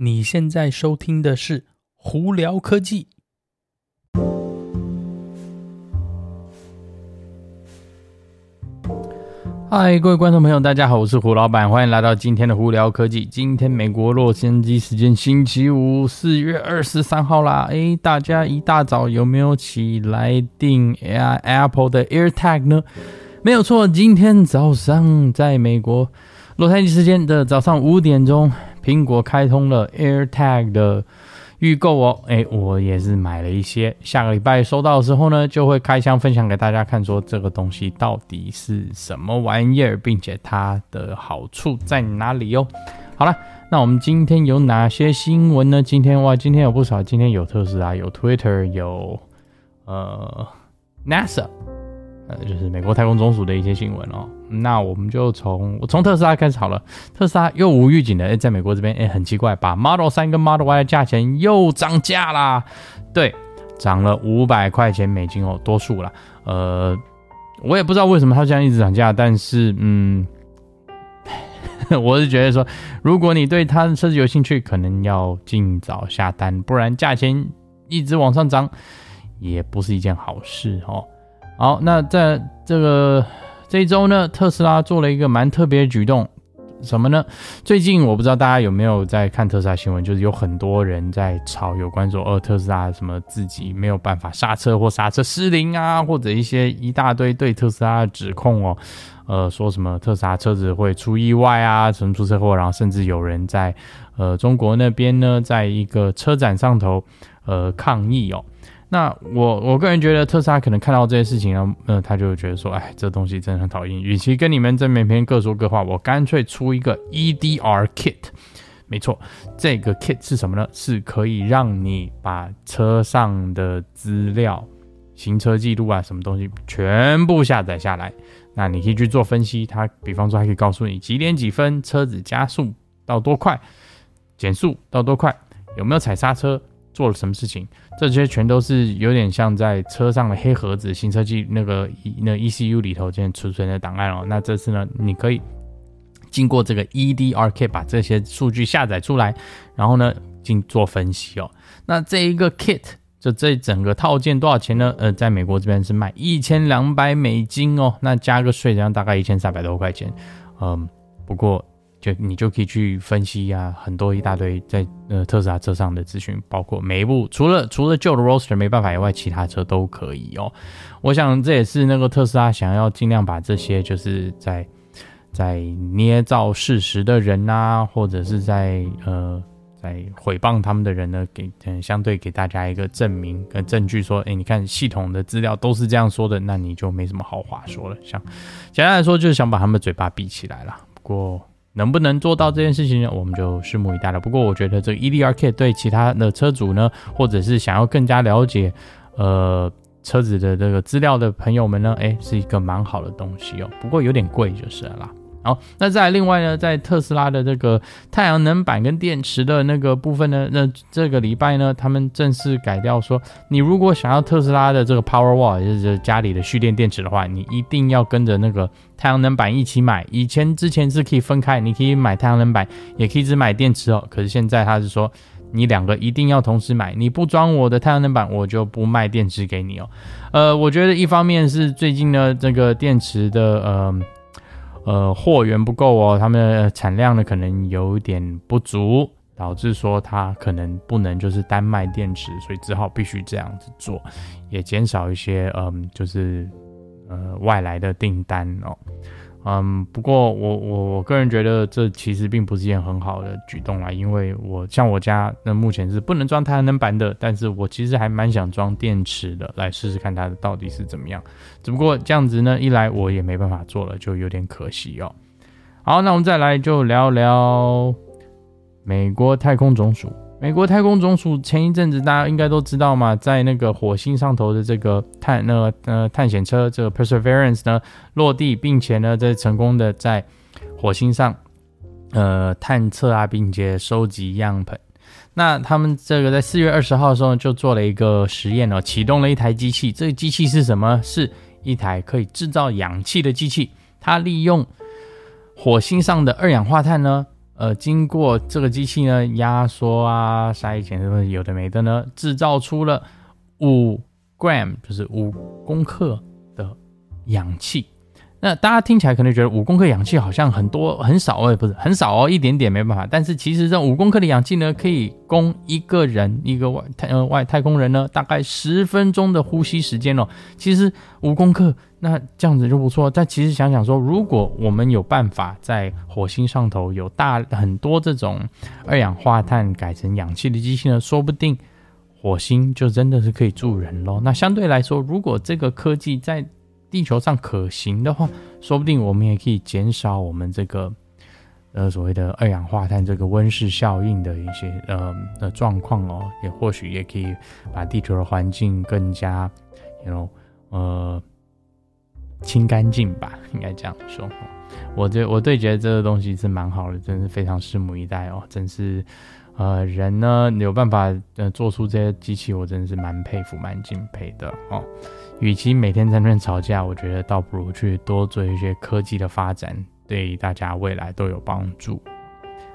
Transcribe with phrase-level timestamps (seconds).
[0.00, 1.58] 你现在收听的是
[1.96, 3.08] 《胡聊科技》。
[9.68, 13.26] 嗨，各位观众朋友，大家好，我是胡老板，欢迎来到今天的《胡聊科技》。
[13.28, 17.66] 今天美国洛杉矶时间星期五，四月二十三号啦。
[17.68, 20.94] 诶，大家一大早有没有起来订
[21.42, 22.84] Apple 的 AirTag 呢？
[23.42, 26.08] 没有错，今天早上在美国
[26.54, 28.52] 洛杉矶时间的早上五点钟。
[28.84, 31.04] 苹果开通了 AirTag 的
[31.58, 42.66] 预购哦，哎，我也是买了一些，下个礼拜收到的时候呢，就会开箱分享给大家看，说这个东西到底是什么玩意儿，并且它的好处在哪里哦。
[43.16, 43.36] 好了，
[43.70, 45.82] 那我们今天有哪些新闻呢？
[45.82, 49.18] 今天哇，今天有不少，今天有特斯拉，有 Twitter，有
[49.84, 50.46] 呃
[51.04, 51.46] NASA。
[52.28, 54.28] 呃，就是美国太空总署的一些新闻哦。
[54.48, 56.82] 那我们就从从特斯拉开始好了。
[57.14, 62.64] 特斯拉又无预警的，哎，在美国这边，哎，很奇怪，把 Model 3跟 Model Y 的价钱又涨价啦。
[63.12, 63.34] 对，
[63.78, 66.12] 涨了五百块钱美金哦，多数啦。
[66.44, 66.96] 呃，
[67.62, 70.26] 我也不知道为什么它这样一直涨价，但是，嗯，
[72.02, 72.66] 我是觉得说，
[73.02, 77.46] 如果你对它的车子有兴趣，可能要尽早下单，不然价钱
[77.88, 78.68] 一直往上涨，
[79.40, 81.04] 也不是一件好事哦。
[81.58, 83.24] 好，那在这个
[83.68, 86.26] 这一周呢，特斯拉做了一个蛮特别的举动，
[86.80, 87.22] 什么呢？
[87.62, 98.74] 最近我不知道大家有没有在看特斯拉新闻，就是有很多人在吵有关说，呃，特斯拉什么自己没有办法刹车或刹车失灵啊，或者一些一大堆对特斯拉的指控哦，
[99.26, 103.74] 呃，说什么特斯拉车子会出意外啊，什么出车祸，然后甚至有人在
[104.16, 107.04] 呃中国那边呢，在一个车展上头
[107.48, 108.44] 呃抗议哦。
[108.90, 114.00] 那我我个人觉得特斯拉可能看到这些事情呢，呃，他就觉得说，哎，这东西真的很讨厌。
[114.00, 118.16] 与其跟你们在每篇各说各话，我干脆出一个 EDR Kit。
[118.86, 119.18] 没错，
[119.58, 120.66] 这个 Kit 是什么呢？
[120.72, 124.66] 是可以让你把车上的资料、
[125.14, 128.10] 行车记录啊，什么东西全部下载下来。
[128.54, 132.72] 那你可以去做分析，它比方说还可以告诉你几点几分车子加速
[133.04, 133.60] 到多快，
[134.38, 135.36] 减速到多快，
[135.76, 136.58] 有没有踩刹车。
[136.98, 137.64] 做了什么事情？
[137.96, 141.88] 这些全都是有点像在车上的黑盒子，行车记那个
[142.20, 144.24] 那 ECU 里头现在储存的档案哦。
[144.26, 145.40] 那这次呢，你可以
[146.28, 149.32] 经过这个 EDRK 把这些数据下载出来，
[149.76, 151.48] 然后呢进做分析哦。
[151.86, 152.82] 那这一个 Kit
[153.20, 154.92] 就这整个套件多少钱呢？
[154.98, 160.12] 呃，在美国这边是卖一千两百美金哦，那加个税这样大概一千三百多块钱。
[160.60, 160.88] 嗯，
[161.24, 161.64] 不过。
[162.14, 170.50] 就你就可以去分析啊，很多一大堆在呃特斯拉车上的资讯，包括每一部除了除了旧的 Roadster 没办法以外，其他车都可以哦。
[171.02, 174.66] 我想这也是那个特斯拉想要尽量把这些就是在
[175.32, 175.60] 在
[175.92, 179.42] 捏造事实的人呐、啊，或者是在呃
[179.80, 187.96] 在诽谤他们的人呢，给嗯相对给大家一个证明跟证据，说，哎，你看系统的资料都是这样说的，那你就没什么好话说了。
[188.02, 188.20] 想
[188.72, 190.76] 简单来说，就是想把他们嘴巴闭起来了。
[190.94, 191.40] 不过。
[191.78, 193.08] 能不能做到这件事情呢？
[193.10, 194.18] 我们就拭目以待了。
[194.18, 198.72] 不过我觉得这个 EDRK 对其他的车主呢，或者是想要更加了解
[199.16, 199.70] 呃
[200.02, 203.70] 车子的这个资料的朋友们呢，诶，是一个蛮好的东西哦。
[203.80, 205.10] 不过有点贵就是了啦。
[205.42, 220.04] 好，那再另外呢，在特斯拉的这个太阳能板跟电池的那个部分呢，那这个礼拜呢，他们正式改掉说，你如果想要特斯拉的这个 Power Wall，就是家里的蓄电电池的话，你一定要跟着那个太阳能板一起买。
[220.10, 222.66] 以前之前是可以分开，你可以买太阳能板，
[222.96, 224.04] 也可以只买电池哦。
[224.10, 225.10] 可是现在他是说，
[225.52, 229.88] 你两个一定要同时买，你不装我的太阳能板，我就不卖电池给你哦。
[230.32, 233.94] 呃，我觉得一方面是最近呢，这个电池的呃。
[234.88, 239.06] 呃，货源不够哦，他们的产量呢可能有点不足，
[239.36, 244.00] 导致说它可能不能就是单卖电池，所以只好必须这样子做，
[244.48, 246.48] 也减少一些嗯，就是
[247.06, 248.74] 呃外来的订单哦。
[249.44, 261.22] 嗯，不过我我我个人觉得这其实并不是一件很好的举动啦，因为我像我家那目前是不能装太阳能板的，但是我其实还蛮想装电池的，来试试看它的到底是怎么样。
[261.62, 265.14] 只不过这样子呢，一来我也没办法做了，就有点可惜哦。
[265.82, 267.94] 好，那我们再来就聊聊
[268.82, 270.12] 美国太空总署。
[270.40, 277.80] 美国太空总署前一阵子大家应该都知道嘛，在那个火星上头的这个探那个呃探险车这个 Perseverance 呢
[278.14, 280.24] 落地，并且呢在成功的在
[280.76, 281.34] 火星上
[282.12, 284.78] 呃探测啊，并且收集样本。
[285.34, 289.90] 那他们这个在四月二十号的时候就做了一个实验哦，启动了一台机器。
[289.90, 291.00] 这个机器是什么？
[291.02, 291.28] 是
[291.64, 293.70] 一台可以制造氧气的机器。
[294.00, 294.64] 它利用
[295.56, 297.26] 火星上的二氧化碳呢。
[297.58, 303.02] 呃，经过这个机器呢压缩啊、筛选什么有的没的呢，制造出了
[303.60, 304.00] 五
[304.38, 305.32] gram，就是五
[305.66, 306.22] 公克
[306.54, 306.76] 的
[307.26, 307.86] 氧气。
[308.40, 313.04] 那大家听起来可能觉得五公克氧气好像很多很少哦，不是很少哦，一点点没办法。
[313.04, 320.28] 但是其实这五公克的氧气呢，可以供一个人一个外太呃外太空人呢，大概十分钟的呼吸时间哦。
[320.56, 320.92] 其实
[321.22, 323.10] 五公克那这样子就不错。
[323.10, 328.40] 但其实想想说，如果我们有办法在火星上头有大很多这种
[328.86, 331.58] 二氧化碳改成氧气的机器呢，说不定
[332.22, 334.20] 火星就真的是可以住人喽。
[334.22, 336.46] 那相对来说，如果这个科技在
[336.90, 338.28] 地球上可行的话，
[338.60, 340.92] 说不定我们也可以减少我们这个
[341.72, 347.34] 呃所谓的二氧化碳这个温室效应的一些呃的状况哦，也或许也可以
[347.72, 349.50] 把地球的环境更加
[350.06, 350.28] ，you know
[350.70, 351.22] 呃
[352.42, 354.28] 清干净吧， 应该这样说。
[354.94, 359.04] 我对我对觉得这个东西是蛮好的，真是非常拭目以待哦，真是
[359.58, 364.82] 呃人呢有办法呃做出这些机器，我真的是蛮佩服蛮敬佩的哦。
[365.40, 369.76] 与其每天在那边吵架，我觉得倒不如去多做一些科技的发展，
[370.06, 372.00] 对大家未来都有帮助。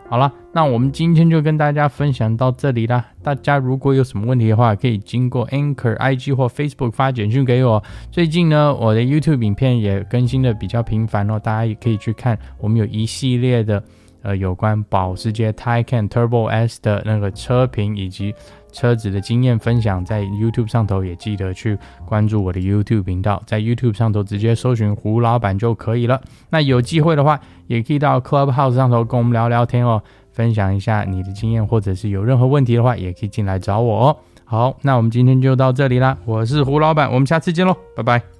[0.09, 3.03] 好了，那我们今天就跟大家分享到这里啦。
[3.23, 7.81] 大家如果有什么问题的话，可以经过 Anchor、IG 或 Facebook 发简讯给我。
[8.11, 12.37] 最近呢，我的 YouTube 影片也更新的比较频繁哦，大家也可以去看。
[12.59, 13.81] 我们有一系列的
[14.23, 18.33] 呃有关保时捷 Taycan Turbo S 的那个车评以及。
[18.75, 21.77] 车子的经验分享在 YouTube 上头，也记得去
[22.07, 26.19] 关注我的 YouTube 频道，在 YouTube 上头直接搜寻胡老板就可以了。
[26.49, 34.17] 那有机会的话，也可以到 Clubhouse 上头跟我们聊聊天哦，分享一下你的经验，或者是有任何问题的话，也可以进来找我哦。
[34.43, 38.32] 好，那我们今天就到这里啦，我是胡老板，我们下次见喽，拜拜。